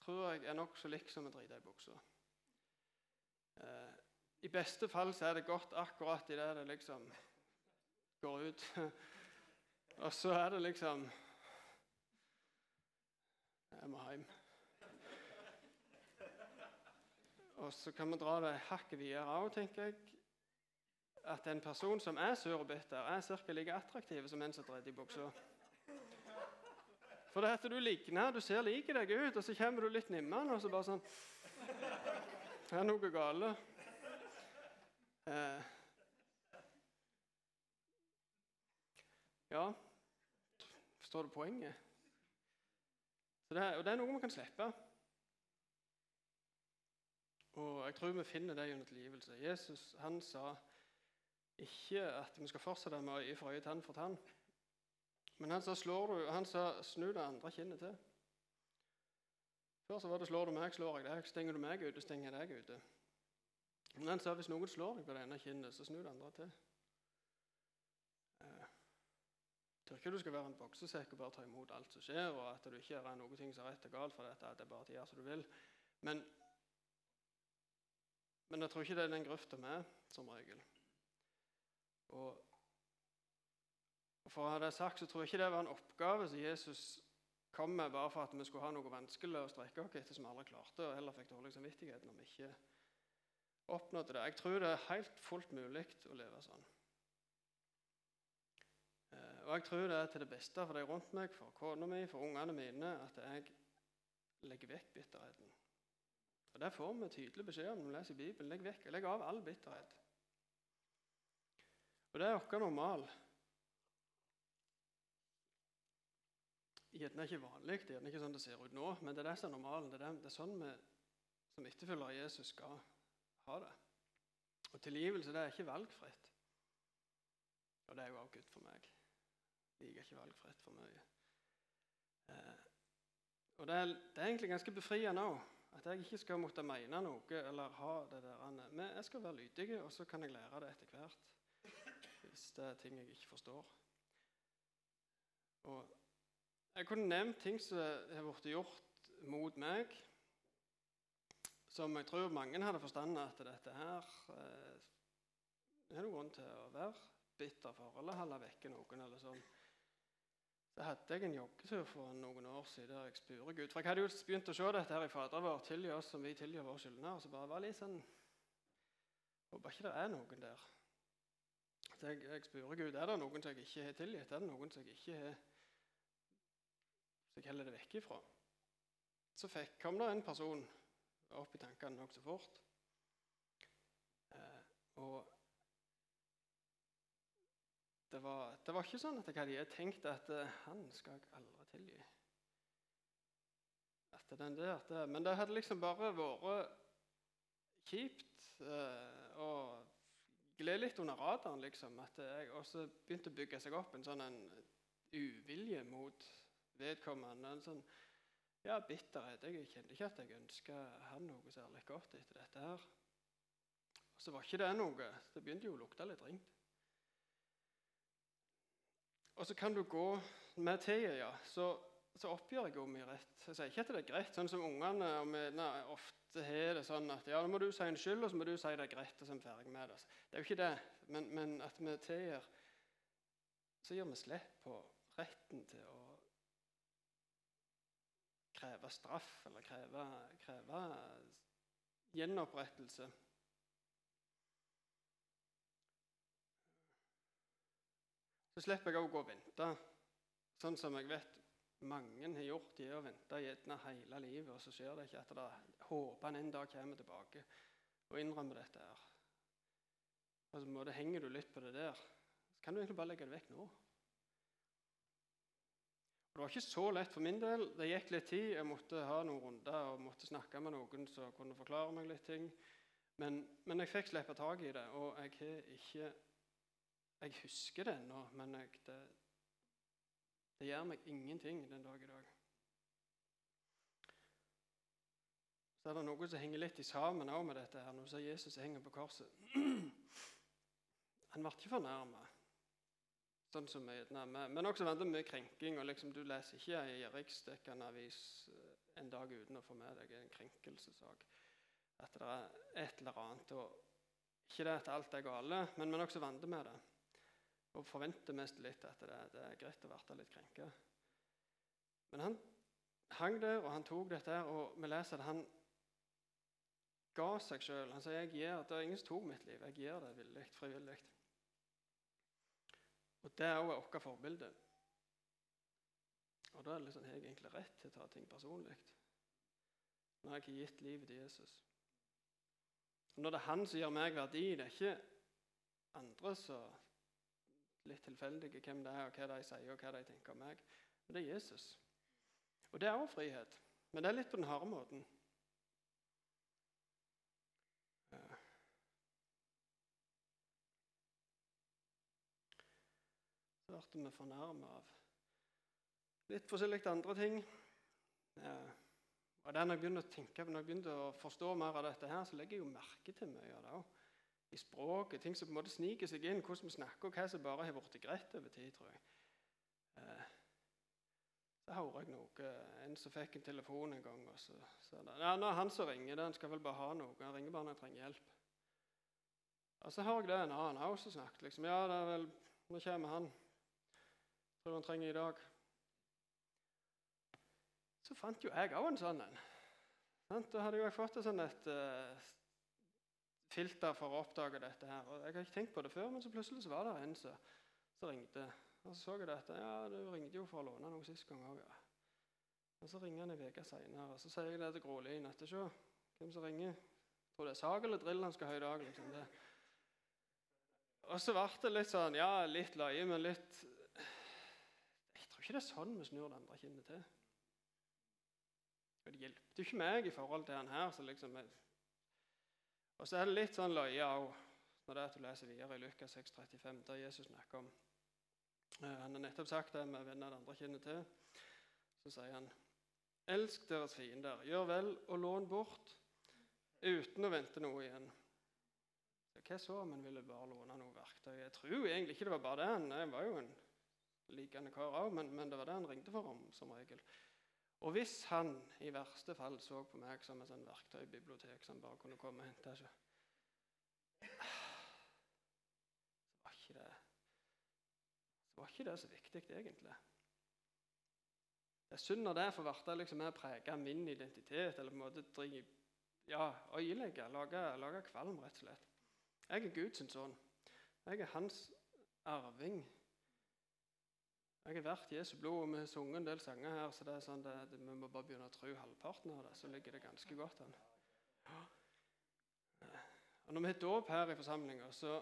[0.00, 1.96] tror jeg er nokså likt som å drite i buksa.
[3.60, 3.96] Eh,
[4.48, 7.04] I beste fall så er det godt akkurat idet det liksom
[8.20, 8.66] går ut.
[10.04, 11.08] og så er det liksom
[13.70, 14.24] Jeg må hjem.
[17.60, 19.94] Og så kan vi dra det hakket videre òg, tenker jeg.
[21.28, 23.52] At en person som er sur og bitter, er ca.
[23.52, 25.30] like attraktiv som en som driter i buksa.
[27.32, 30.08] For det at du ligner, du ser lik deg ut, og så kommer du litt
[30.10, 31.02] nimmende, og så bare sånn
[32.70, 33.56] Det er noe galt.
[35.26, 35.62] Eh.
[39.50, 39.72] Ja
[40.98, 41.74] Forstår du poenget?
[43.50, 44.72] Det og det er noe vi kan slippe.
[47.54, 49.38] Og jeg tror vi finner det gjennom tilgivelse.
[49.40, 50.54] Jesus han sa
[51.58, 54.16] ikke at vi skal fortsette med å gi for øye tann for tann.
[55.40, 57.96] Men han sa, slår du, han sa 'snu det andre kinnet til'.
[59.86, 61.26] Før så var det 'slår du meg, slår jeg deg'.
[61.26, 62.80] Stenger du meg ute, stenger jeg deg ute.
[63.96, 66.30] Men han sa hvis noen slår deg på det ene kinnet, så snu det andre
[66.30, 66.52] til.
[68.40, 72.28] Jeg tror ikke du skal være en boksesekk og bare ta imot alt som skjer,
[72.28, 74.62] og at du ikke gjør noe som er rett og galt, for dette, at det
[74.62, 75.42] er bare gjøre som du vil.
[76.06, 76.20] Men,
[78.50, 80.62] men jeg tror ikke det er den grøfta vi er, som regel.
[82.18, 82.46] Og
[84.30, 86.82] For å ha det sagt så tror jeg ikke det var en oppgave som Jesus
[87.50, 90.26] kom med bare for at vi skulle ha noe vanskelig å strekke oss etter som
[90.26, 92.50] vi aldri klarte, og heller fikk dårlig samvittighet når vi ikke
[93.74, 94.26] oppnådde det.
[94.28, 96.62] Jeg tror det er helt fullt mulig å leve sånn.
[99.14, 101.90] Eh, og jeg tror det er til det beste for de rundt meg, for kona
[101.90, 103.50] mi, for ungene mine, at jeg
[104.46, 105.59] legger vekk bitterheten.
[106.54, 108.50] Og Der får vi tydelig beskjed om når vi leser Bibelen.
[108.50, 110.04] Legg vekk, legg av all bitterhet.
[112.12, 113.08] Og det er vår normal.
[117.00, 119.36] gjerne ikke vanlig, det er ikke sånn det ser ut nå, men det er det
[119.40, 119.90] som er normalen.
[119.92, 120.70] Det er, er sånn vi
[121.54, 122.76] som etterfølgere av Jesus skal
[123.46, 123.70] ha det.
[124.70, 126.26] Og tilgivelse det er ikke valgfritt.
[127.90, 128.90] Og det er jo også Gud for meg.
[129.78, 131.00] Jeg liker ikke valgfritt for mye.
[132.30, 132.68] Eh,
[133.58, 135.40] og det er, det er, egentlig ganske befriende òg.
[135.78, 138.50] At jeg ikke skal måtte mene noe eller ha det der.
[138.72, 141.18] Men jeg skal være lydig, og så kan jeg lære det etter hvert.
[142.22, 143.66] Hvis det er ting jeg ikke forstår.
[145.62, 145.88] Og
[146.74, 148.76] jeg kunne nevnt ting som har blitt gjort
[149.28, 149.90] mot meg,
[151.70, 154.76] som jeg tror mange hadde forstandet at dette her eh,
[155.90, 156.94] er noen grunn til å være
[157.38, 159.02] bitter for, eller holde vekke noen.
[159.04, 159.42] eller sånn.
[160.80, 163.68] Så hadde jeg en joggetur for noen år siden der jeg spurte Gud.
[163.68, 166.22] For jeg hadde jo begynt å se dette her i Fader vår, tilgi oss som
[166.24, 167.20] vi tilgir våre skyldnere.
[167.20, 167.98] Så bare var litt sånn
[169.50, 170.62] Håper ikke det er noen der.
[171.98, 174.32] Så jeg, jeg spurte Gud er det noen som jeg ikke har tilgitt.
[174.32, 175.36] Er det noen som jeg ikke har
[177.28, 178.22] så jeg heller det vekk ifra.
[179.36, 180.64] Så fikk, kom det en person
[181.42, 182.56] opp i tankene nokså fort.
[184.32, 184.72] Eh,
[185.04, 185.28] og
[188.10, 191.28] det var, det var, ikke sånn at jeg hadde tenkt at uh, han skal jeg
[191.38, 192.00] aldri tilgi.
[194.18, 196.74] At den der, det, men det hadde liksom bare vært
[197.90, 199.86] kjipt eh, og
[200.60, 201.60] gled litt under radaren.
[201.60, 204.38] liksom, at jeg også begynte å bygge seg opp en sånn en
[205.16, 206.28] uvilje mot
[206.78, 207.56] vedkommende.
[207.56, 207.82] En sånn
[208.60, 209.42] Ja, bitterhet.
[209.48, 210.74] Jeg kjente ikke at jeg ønska
[211.08, 212.82] han noe særlig godt etter dette her.
[214.12, 215.06] Og så var ikke det noe.
[215.32, 216.59] Det begynte jo å lukte litt ringt.
[219.40, 220.20] Og så kan du gå
[220.56, 221.30] med tida, ja.
[221.44, 221.78] Så,
[222.16, 223.46] så oppgjør jeg jo mye rett.
[223.46, 225.44] Jeg sier ikke at det er greit, sånn som ungene og vi
[225.94, 228.52] ofte har det sånn at ja, nå må du si unnskyld, og så må du
[228.60, 229.96] si det er greit, og så er vi ferdig med det.
[230.28, 230.74] Det er jo ikke det,
[231.08, 232.50] men, men at vi tilgir,
[233.80, 234.76] så gir vi slipp på
[235.16, 236.04] retten til å
[238.60, 240.06] kreve straff eller kreve,
[240.44, 240.84] kreve
[242.12, 243.08] gjenopprettelse.
[248.60, 249.66] Så slipper jeg òg å vente,
[250.60, 251.36] sånn som jeg vet
[251.88, 252.74] mange har gjort.
[252.76, 255.46] De har venta gjerne hele livet, og så skjer det ikke at det
[255.86, 257.40] håper en en dag kommer tilbake
[258.10, 258.84] og innrømmer dette.
[258.84, 259.00] her.
[260.52, 262.04] Og så måte henger du litt på det der.
[262.52, 263.70] Så kan du egentlig bare legge det vekk nå.
[266.28, 267.68] Og det var ikke så lett for min del.
[267.80, 268.48] Det gikk litt tid.
[268.58, 272.28] Jeg måtte ha noen runder og måtte snakke med noen som kunne forklare meg litt
[272.28, 272.50] ting.
[273.16, 276.18] Men, men jeg fikk slippe tak i det, og jeg har ikke
[277.20, 278.98] Jeg husker det ennå, men jeg, det,
[280.58, 282.30] det gjør meg ingenting den dag i dag.
[285.80, 287.80] Så er det noe som henger litt i sammen med dette.
[287.80, 287.92] her.
[287.96, 289.28] Du ser Jesus henger på korset
[291.32, 292.24] Han ble ikke fornærma
[293.50, 295.78] sånn som vi med, men også vant med krenking.
[295.78, 298.20] og liksom, Du leser ikke ei riksdekkende avis
[298.52, 301.24] eh, en dag uten å få med deg en krenkelsesak.
[302.04, 303.52] At det er et eller annet.
[303.52, 303.74] og
[304.50, 306.78] Ikke det at alt er gale, men vi er også vant med det.
[307.78, 310.66] Og forventer mest litt at det, det er greit å bli litt krenka.
[312.10, 312.38] Men han
[313.20, 315.44] hang der, og han tok dette her, og vi leser at han
[317.14, 317.92] ga seg sjøl.
[317.94, 319.62] Han sier jeg gir, det er ingen som tok mitt liv.
[319.68, 320.98] Jeg gir det villig, frivillig.
[323.22, 324.50] Og det er også vårt forbilde.
[326.54, 328.76] Og da er det liksom, jeg egentlig rett til å ta ting personlig.
[330.22, 331.52] Når jeg har gitt livet til Jesus.
[333.16, 334.96] Og når det er han som gir meg verdi, det er ikke
[336.00, 336.78] andre som
[337.88, 340.60] litt tilfeldige hvem det er, og hva de sier og hva de tenker om meg.
[341.06, 341.64] Men det er Jesus.
[342.72, 343.56] Og det er også frihet.
[343.92, 345.06] Men det er litt på den harde måten.
[353.70, 354.86] Så ble vi fornærma av
[356.30, 357.40] litt forskjellig andre ting.
[358.36, 358.70] Eh,
[359.44, 362.24] og Når jeg begynner å tenke, når jeg begynner å forstå mer av dette, her,
[362.24, 363.99] så legger jeg jo merke til mye av det òg.
[364.50, 367.26] I språket, ting som på en måte sniker seg inn, hvordan vi snakker, og hva
[367.30, 368.72] som bare har blitt greit over tid.
[368.72, 369.00] tror jeg.
[369.96, 370.24] Eh,
[371.64, 372.50] så hører jeg noe.
[372.84, 375.70] En som fikk en telefon en gang, og så sa det ja, 'Nå er han
[375.70, 376.22] som ringer.
[376.22, 377.14] Han skal vel bare ha noe.
[377.20, 378.24] Han ringer bare når han trenger hjelp.'
[379.80, 381.42] Og så hører jeg det en annen òg som snakket.
[381.42, 382.30] Liksom, 'Ja, det er vel,
[382.68, 383.32] nå kommer han.'
[384.62, 385.34] tror han trenger i dag.
[388.02, 389.38] Så fant jo jeg òg en sånn en.
[390.52, 392.18] Da hadde jeg fått et sånt et uh,
[393.50, 394.86] filter for å oppdage dette.
[394.86, 395.06] her.
[395.06, 397.14] Og Jeg har ikke tenkt på det før, men så plutselig så var det en
[397.14, 398.46] som ringte.
[398.84, 399.58] Og så så jeg dette.
[399.58, 401.78] Ja, du ringte jo for å låne noe sist gang òg, ja.
[402.80, 405.42] Og så ringer han en uke seinere, og så sier jeg det til Grålien at
[405.48, 405.66] se
[406.18, 406.72] hvem som ringer.
[406.72, 408.84] Jeg tror det er sag eller drill han skal ha i dag.
[408.84, 409.26] liksom det.
[411.10, 413.62] Og så ble det litt sånn, ja, litt løye, men litt
[415.18, 417.02] Jeg tror ikke det er sånn vi snur det andre kinnet til?
[419.04, 420.90] Og Det hjelper jo ikke meg i forhold til han her.
[420.94, 421.36] Så liksom,
[423.00, 424.30] og så er det litt sånn løye òg
[424.86, 427.68] når det er at du leser videre i Lukas 6,35, der Jesus snakker om
[428.82, 431.04] eh, Han har nettopp sagt det med venner det andre kjenner til.
[432.02, 432.48] Så sier han
[433.30, 435.92] Elsk deres fiender, gjør vel og lån bort
[436.82, 438.08] uten å vente noe igjen.
[439.46, 441.34] Hva så om en ville bare låne noe verktøy?
[441.40, 442.94] Jeg tror egentlig ikke det var bare det.
[442.96, 443.48] Han var jo en
[444.36, 447.00] likende kar òg, men, men, det var det han ringte for om som regel.
[447.80, 451.96] Og hvis han i verste fall så på meg som et sånn verktøybibliotek som bare
[452.02, 452.90] kunne komme og hente så
[456.44, 456.90] var ikke det
[458.50, 459.94] så var ikke det så viktig, egentlig.
[461.88, 465.22] Det er synd når det får bli liksom, prege min identitet, eller på en måte
[465.22, 465.64] drive,
[466.26, 468.90] ja, øyelegge, lage, lage kvalm, rett og slett.
[469.48, 470.36] Jeg er Guds sønn.
[471.06, 471.72] Jeg er hans
[472.24, 472.84] arving
[474.70, 477.14] jeg har vært Jesu blod, og vi har sunget en del sanger her, så det
[477.16, 479.96] er sånn det, det, vi må bare begynne å tro halvparten av det, så ligger
[479.96, 480.76] det ganske godt an.
[483.46, 485.16] Og Når vi har dåp her i forsamlinga, så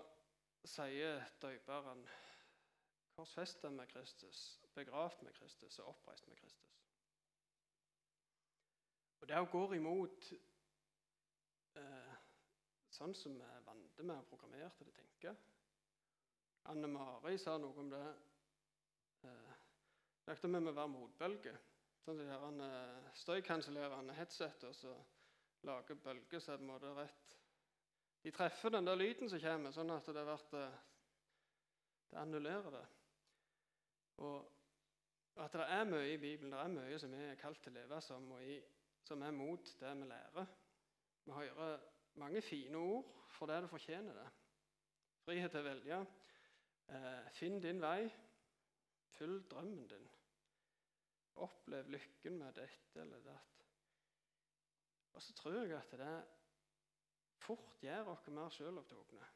[0.68, 2.04] sier døperen
[3.16, 6.76] korsfesta med Kristus, begravd med Kristus og oppreist med Kristus.
[9.20, 10.32] Og Det går imot
[11.80, 12.14] eh,
[12.92, 14.44] sånn som vi er vant med og
[14.76, 15.36] til å tenke.
[16.68, 18.04] Anne Mari sa noe om det
[20.24, 21.54] snakket vi med være motbølge.
[22.04, 25.00] Sånn at de eh, støykansellerende headsetene som
[25.68, 27.34] lager bølger så på en rett
[28.22, 30.78] De treffer den der lyden som kommer, sånn at det, vært, eh,
[32.10, 32.86] det annullerer det.
[34.26, 37.72] Og at det er mye i Bibelen, det er mye som vi er kalt til
[37.72, 38.56] å leve som, og i,
[39.06, 40.48] som er mot det vi lærer.
[41.24, 41.84] Vi hører
[42.18, 44.26] mange fine ord for det du fortjener det.
[45.22, 46.00] Frihet til å velge.
[46.88, 48.08] Eh, finn din vei.
[49.18, 50.10] Følg drømmen din.
[51.44, 53.64] Opplev lykken med dette eller datt.
[55.12, 56.12] Og så tror jeg at det
[57.42, 59.26] fort gjør oss mer sjølopptatte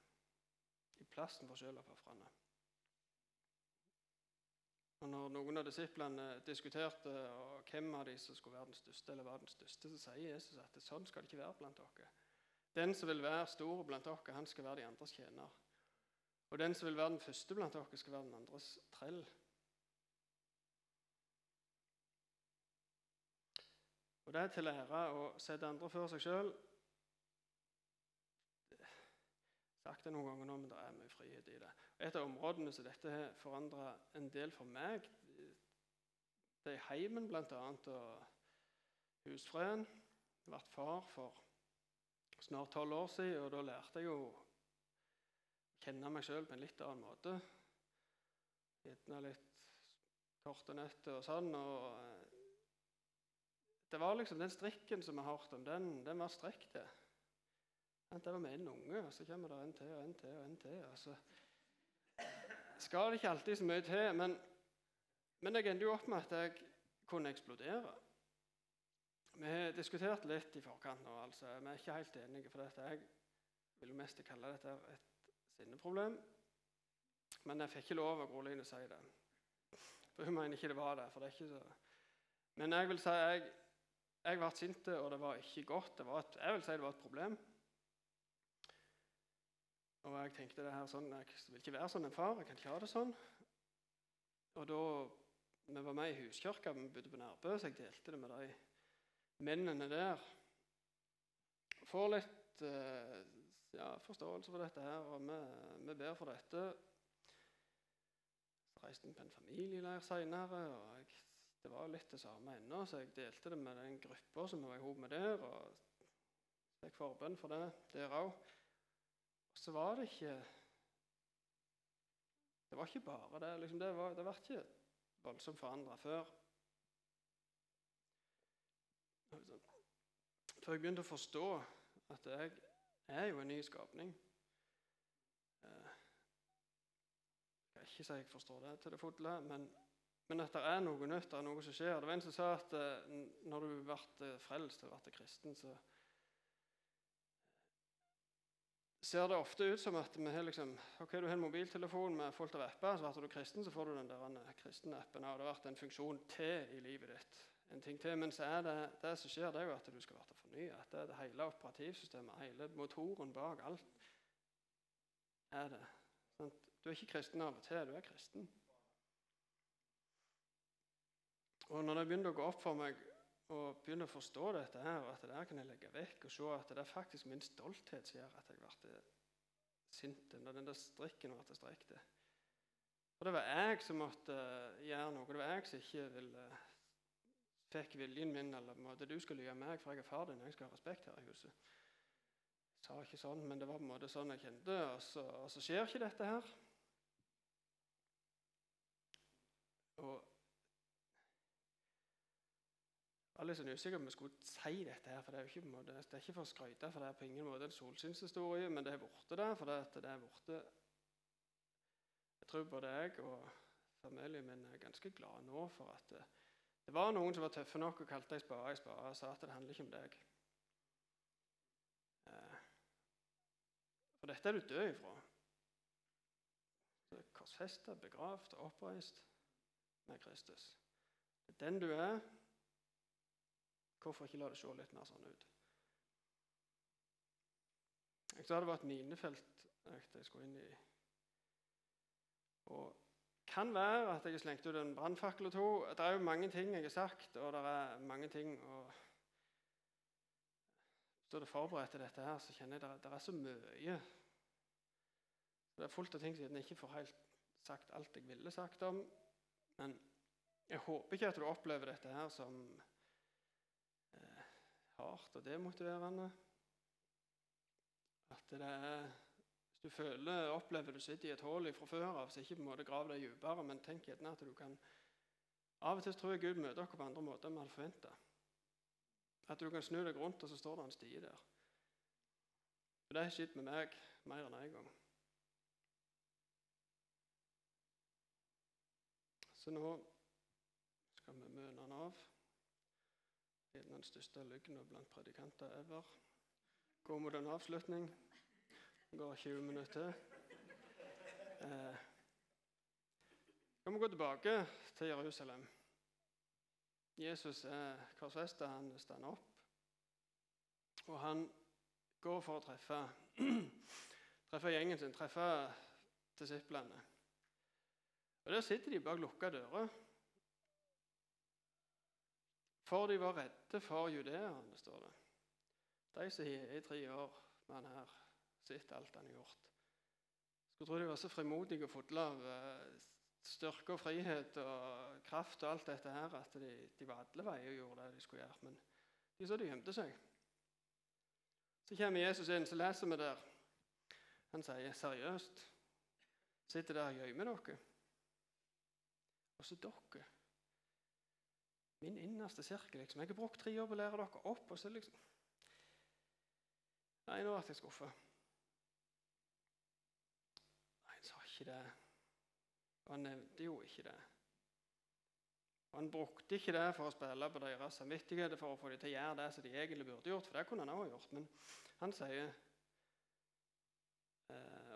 [1.03, 2.31] i plassen for sjølofrene.
[5.03, 7.11] Og når noen av disiplene diskuterte
[7.73, 10.61] hvem av de som skulle være den største, eller var den største, så sier Jesus
[10.63, 12.11] at sånn skal det ikke være blant dere.
[12.79, 15.57] Den som vil være stor blant dere, han skal være de andres tjener.
[16.53, 19.19] Og den som vil være den første blant dere, skal være den andres trell.
[24.33, 26.47] Og det er til ære å sette andre før seg sjøl.
[29.83, 31.69] Sagt det noen ganger nå, men det er mye frihet i det.
[32.07, 35.05] Et av områdene som dette har forandra en del for meg,
[36.65, 37.61] det er heimen bl.a.
[37.99, 38.25] og
[39.27, 39.85] husfreden.
[39.85, 41.45] Jeg ble far for
[42.41, 44.45] snart tolv år siden, og da lærte jeg jo å
[45.85, 47.37] kjenne meg sjøl på en litt annen måte.
[48.89, 49.49] Gjerne litt
[50.41, 51.53] korte nøtter og sånn.
[51.53, 52.32] og
[53.93, 56.77] det var liksom Den strikken som vi har hørt om, den, den var strekt.
[58.11, 60.45] Det var med en unge, og så kommer det en til og en til og
[60.45, 60.85] en til.
[60.85, 61.15] og så
[62.79, 64.15] skal det ikke alltid så mye til.
[64.15, 64.39] Men,
[65.41, 66.53] men jeg endte jo opp med at jeg
[67.07, 67.93] kunne eksplodere.
[69.33, 71.23] Vi har diskutert litt i forkant nå.
[71.23, 71.47] altså.
[71.61, 72.51] Vi er ikke helt enige.
[72.51, 72.83] for dette.
[72.83, 73.01] Jeg
[73.81, 76.19] vil jo mest kalle dette et sinneproblem.
[77.45, 79.01] Men jeg fikk ikke lov av Gro si det.
[80.17, 81.11] For hun mener ikke det var det.
[81.13, 81.63] for det er ikke så...
[82.55, 83.43] Men jeg vil si jeg
[84.23, 85.97] jeg ble sint, og det var ikke godt.
[85.99, 87.39] Det et, jeg vil si det var et problem.
[90.03, 92.39] Og jeg tenkte det her sånn, jeg vil ikke være sånn en far.
[92.39, 93.13] Jeg kan ikke ha det sånn.
[94.59, 94.85] Og da
[95.73, 98.49] Vi var med i huskirka, vi bodde på Nærbø, så jeg delte det med de
[99.47, 100.25] mennene der.
[101.87, 103.21] Får litt eh,
[103.73, 105.39] ja, forståelse for dette her, og vi,
[105.87, 106.65] vi ber for dette.
[108.73, 111.23] Så reiste vi på en familieleir seinere, og jeg
[111.63, 114.77] det var litt det samme ennå, så jeg delte det med den gruppa som var
[114.77, 115.43] i hop med der.
[115.47, 115.75] og
[116.83, 118.33] Fikk forbønn for det der òg.
[119.55, 120.35] Så var det ikke
[122.71, 123.61] Det var ikke bare det.
[123.61, 124.65] Liksom, det, var, det var ikke
[125.23, 126.25] voldsomt forandra før.
[130.65, 131.47] Før jeg begynte å forstå
[132.15, 132.53] at jeg
[133.07, 134.13] er jo en ny skapning.
[135.65, 135.95] Eh,
[137.75, 139.69] jeg kan ikke si jeg forstår det til det fulle, men
[140.33, 141.99] men at det er noe nytt, det er noe som skjer.
[142.01, 143.17] Det var en som sa at eh,
[143.53, 145.73] når du ble eh, frelst og ble kristen, så
[149.05, 150.73] ser det ofte ut som at vi har liksom,
[151.05, 153.91] ok, du har en mobiltelefon med fullt av apper, så blir du kristen, så får
[153.91, 155.27] du den der eh, kristne appen.
[155.29, 157.45] Og det vært en funksjon til i livet ditt.
[157.77, 160.01] en ting til, Men så er det, det som skjer, det er jo at du
[160.01, 160.81] skal bli fornya.
[160.81, 164.01] At det det hele operativsystemet, hele motoren bak alt,
[165.53, 165.85] er det.
[166.39, 168.49] Sånn, du er ikke kristen av og til, du er kristen.
[171.73, 172.99] Og når det begynte å gå opp for meg
[173.53, 176.49] og begynner å forstå dette her, at det der kan jeg legge vekk og se
[176.53, 178.99] at det er faktisk min stolthet som gjør at jeg ble
[179.93, 181.95] sint når den der strikken ble strekt.
[183.19, 184.37] Og det var jeg som måtte
[184.83, 185.29] gjøre noe.
[185.29, 186.47] Det var jeg som ikke ville,
[187.73, 188.55] fikk viljen min.
[188.55, 190.41] eller på Du skal lyve meg, for jeg er far din.
[190.45, 191.53] Jeg skal ha respekt her i huset.
[192.77, 194.77] Jeg sa ikke sånn, men det var på en måte sånn jeg kjente.
[194.91, 196.53] Og så, og så skjer ikke dette her.
[200.03, 200.32] Og
[203.43, 205.11] var litt sånn usikker om vi skulle si dette.
[205.11, 207.09] her, for Det er jo ikke, måte, det er ikke for å skryte, for det
[207.09, 209.55] er på ingen måte en solsynshistorie, men det er borte der.
[209.55, 210.59] for det, det er borte.
[212.41, 213.49] Jeg tror både jeg og
[214.03, 216.23] familien min er ganske glade nå for at det,
[216.87, 219.33] det var noen som var tøffe nok og kalte deg spade i spade og sa
[219.33, 220.15] at det handler ikke om deg.
[222.27, 222.61] Eh,
[224.21, 225.17] for dette er du død ifra.
[227.33, 229.23] Korsfesta, begravd oppreist
[230.07, 230.79] med Kristus.
[231.47, 232.21] Det er den du er.
[234.03, 235.45] Hvorfor ikke la det se litt mer sånn ut?
[238.37, 239.49] Jeg sa det var et minefelt
[239.93, 240.67] jeg skulle inn i.
[242.73, 242.97] Og
[243.53, 245.67] kan være at jeg har slengt ut en brannfakkel og to.
[245.91, 248.85] Det er jo mange ting jeg har sagt, og det er mange ting å
[251.33, 253.95] Står det forberedt til dette her, så kjenner jeg at det er så mye.
[255.77, 257.23] Det er fullt av ting som jeg ikke får helt
[257.65, 258.99] sagt alt jeg ville sagt om.
[259.79, 259.95] Men
[260.69, 262.92] Jeg håper ikke at du opplever dette her som eh,
[265.03, 266.31] hardt og demotiverende.
[268.31, 269.11] At det er
[269.73, 272.63] Hvis du føler, opplever du sitter i et hull fra før av, så ikke på
[272.63, 274.79] en måte grav deg dypere, men tenk gjerne at du kan
[275.81, 278.13] Av og til tror jeg Gud møter dere på andre måter enn vi hadde forventa.
[279.49, 281.41] At du kan snu deg rundt, og så står det en stie der.
[283.05, 284.93] For Det har skjedd med meg mer enn én en gang.
[289.63, 289.91] Så nå
[291.19, 292.23] skal vi møne den av.
[293.73, 296.03] Det er den største løgna blant predikanter ever.
[297.05, 298.09] Går mot en avslutning.
[299.11, 300.15] Det går 20 minutter til.
[301.61, 301.97] Eh,
[303.85, 305.67] vi gå tilbake til Jerusalem.
[307.17, 309.49] Jesus er korsfesta, han stander opp.
[311.07, 311.51] Og han
[312.21, 313.01] går for å treffe,
[314.51, 315.49] treffe gjengen sin, treffe
[316.39, 317.03] disiplene.
[318.45, 319.89] Og Der sitter de bak lukka dører.
[322.93, 325.13] For de var redde for judeerne, står det.
[326.15, 327.31] De som har i tre år
[327.67, 328.11] med han her,
[328.69, 329.63] sett alt han har gjort.
[330.75, 332.91] Skulle tro de var så frimodige og fulle av eh,
[333.49, 337.71] styrke og frihet og kraft og alt dette her at de, de var alle veier
[337.71, 338.61] og gjorde det de skulle gjøre.
[338.69, 338.77] Men
[339.39, 340.13] de så de gjemte seg.
[341.89, 343.41] Så kommer Jesus inn, så leser vi der.
[344.53, 345.65] Han sier seriøst
[346.77, 347.81] Sitter der og gjemmer dere?
[349.65, 350.29] Også dere.
[352.03, 353.01] Min innerste sirkel.
[353.01, 353.21] liksom.
[353.21, 355.15] Jeg har brukt tre år på å lære dere opp, og så liksom
[357.23, 358.09] Nei, nå ble jeg skuffa.
[361.07, 361.83] Nei, han sa ikke det.
[363.07, 364.17] Han nevnte jo ikke det.
[365.93, 369.13] Han brukte ikke det for å spille på deres samvittighet for å få dem til
[369.13, 371.33] å gjøre det som de egentlig burde gjort, for det kunne han også gjort.
[371.37, 371.49] Men
[372.01, 372.61] han sier eh,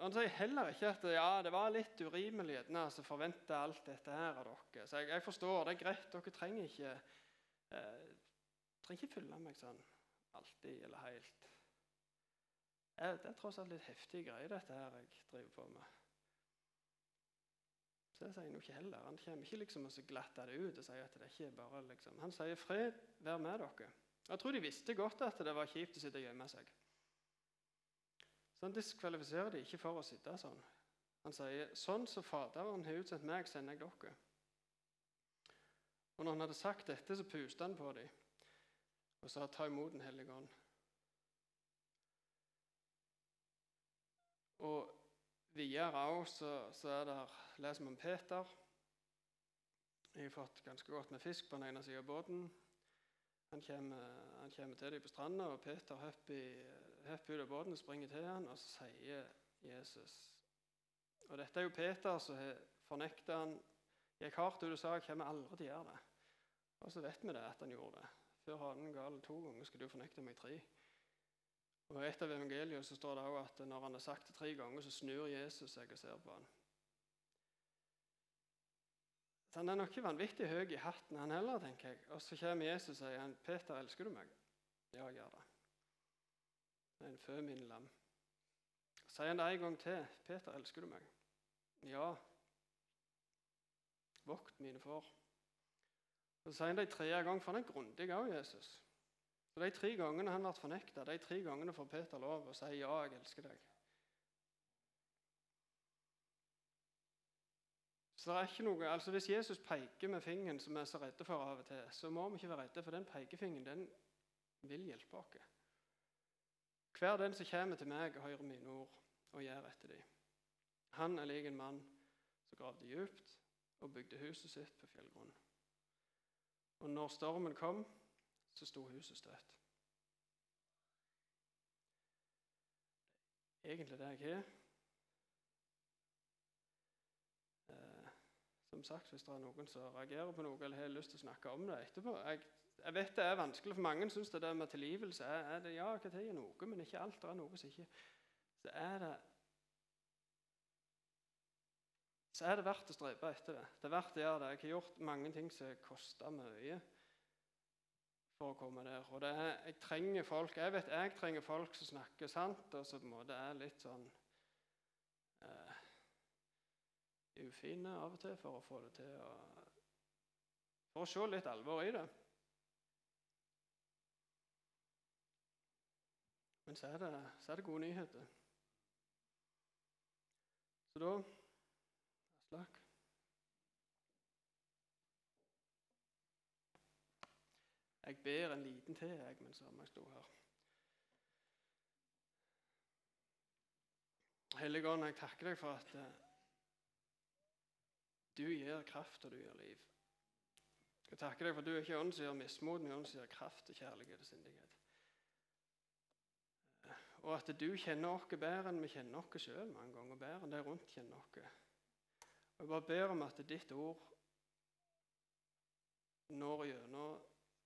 [0.00, 4.38] Han sier heller ikke at ja, det var litt urimelig altså, forvente alt dette her
[4.42, 4.86] av dere.
[4.86, 6.94] Så jeg, jeg, forstår, det er greit, dere trenger ikke
[7.76, 8.08] eh,
[8.84, 9.78] trenger ikke følge meg sånn
[10.36, 11.50] alltid eller helt.
[12.96, 15.94] Jeg, det er tross alt litt heftige greier, dette her jeg driver på med.
[18.16, 19.04] Så det sier han jo ikke heller.
[19.04, 21.82] Han kommer ikke liksom og glatter det ut og sier at det ikke er bare
[21.90, 22.20] liksom.
[22.22, 23.90] Han sier 'fred vær med dere'.
[24.28, 26.70] Jeg tror de visste godt at det var kjipt å sitte og gjemme seg.
[28.56, 30.62] Så han diskvalifiserer de ikke for å sitte sånn.
[31.26, 34.14] Han sier 'sånn som Faderen har utsendt meg, sender jeg dere'.
[36.16, 38.08] Og når han hadde sagt dette, så puste han på dem
[39.20, 40.48] og sa 'ta imot Den hellige ånd'.
[44.58, 44.92] Og
[45.56, 47.26] Videre også, så, så er der,
[47.58, 48.44] leser vi om Peter.
[50.14, 52.50] Jeg har fått ganske godt med fisk på den ene siden av båten.
[53.50, 57.78] Han kommer, han kommer, til dem på stranda, og Peter hopper ut av båten og
[57.78, 59.28] springer til ham, og så sier
[59.66, 60.16] Jesus
[61.28, 62.38] Og dette er jo Peter som
[62.86, 63.56] fornekta han
[64.20, 66.04] gikk hardt ut og sa 'Jeg kommer aldri til å gjøre det'.
[66.80, 68.08] Og så vet vi det at han gjorde det.
[68.44, 70.60] Før hanen gal to ganger skal du fornekte meg tre.
[71.88, 74.36] Og I et av evangeliene så står det også at når han har sagt det
[74.36, 76.46] tre ganger, så snur Jesus seg og ser på han.
[79.48, 81.98] Så Han er nok ikke vanvittig høy i hatten, han heller, tenker jeg.
[82.10, 84.36] Og så kommer Jesus og sier han, 'Peter, elsker du meg?'
[84.92, 85.45] 'Ja, jeg gjør det.'
[86.98, 87.88] Men fø min lam.
[89.06, 90.06] Sier han det en gang til.
[90.26, 91.12] 'Peter, elsker du meg?'
[91.82, 92.16] 'Ja.'
[94.24, 95.14] 'Vokt mine får.'
[96.44, 98.82] Så sier han det en tredje gang, for han er grundig òg, Jesus.
[99.48, 102.64] Så De tre gangene han ble fornekta, de tre gangene får Peter lov å si
[102.64, 103.64] 'ja, jeg elsker deg'.
[108.26, 110.98] Så det er ikke noe, altså Hvis Jesus peker med fingeren, som vi er så
[110.98, 113.88] redde for av og til, så må vi ikke være redde, for den pekefingeren den
[114.62, 115.55] vil hjelpe oss.
[116.98, 118.92] Hver den som kommer til meg og hører mine ord
[119.32, 120.02] og gjør etter dem.
[120.96, 121.80] Han er lik en mann
[122.48, 123.40] som gravde djupt
[123.80, 125.34] og bygde huset sitt på fjellgrunn.
[126.78, 127.86] Og når stormen kom,
[128.54, 129.52] så sto huset støtt.
[133.64, 134.42] Egentlig det jeg har.
[137.68, 138.08] Eh,
[138.70, 141.26] som sagt, Hvis det er noen som reagerer på noe eller har lyst til å
[141.26, 142.40] snakke om det etterpå Jeg,
[142.84, 145.74] jeg vet det er vanskelig, for mange syns det der med tilgivelse er, er det,
[145.74, 147.18] Ja, hva er noe, men ikke alt.
[147.22, 147.86] Det er noe som ikke
[148.62, 149.16] Så er det
[152.36, 153.64] så er det verdt å strebe etter det.
[153.80, 154.48] Det er verdt å gjøre det.
[154.52, 156.74] Jeg har gjort mange ting som koster mye
[158.36, 159.06] for å komme der.
[159.16, 163.00] Og er, jeg trenger folk, jeg vet jeg trenger folk som snakker sant, og som
[163.00, 164.04] på en måte er litt sånn
[165.48, 165.80] eh,
[167.46, 169.32] ufine av og til for å få det til å
[170.92, 172.04] For å se litt alvor i det.
[176.66, 178.26] Men så er det, så er det gode nyheter.
[180.92, 181.22] Så da
[182.46, 182.82] Aslak
[188.06, 190.22] Jeg ber en liten til jeg, mens jeg sto her.
[194.58, 196.22] Hellige Ånd, jeg takker deg for at eh,
[198.36, 199.82] du gir kraft, og du gir liv.
[201.10, 203.34] Jeg takker deg for at du ikke ånd som gir mismot, men ånd som gir
[203.34, 204.65] kraft og kjærlighet og sindighet.
[207.26, 210.18] Og at du kjenner oss bedre enn vi kjenner oss sjøl mange ganger.
[210.20, 211.32] Bedre enn de rundt kjenner oss.
[212.56, 214.04] Og Jeg bare ber om at ditt ord
[216.28, 217.18] når gjennom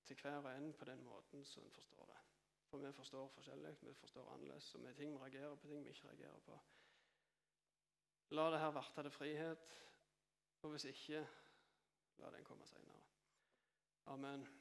[0.06, 2.18] til hver og en på den måten som en forstår det.
[2.70, 5.90] For vi forstår forskjellig, vi forstår annerledes, og vi ting vi reagerer på, ting vi
[5.90, 6.58] ikke reagerer på.
[8.30, 9.76] La det her verte til frihet,
[10.62, 11.26] og hvis ikke,
[12.18, 13.02] la den komme seinere.
[14.06, 14.59] Amen.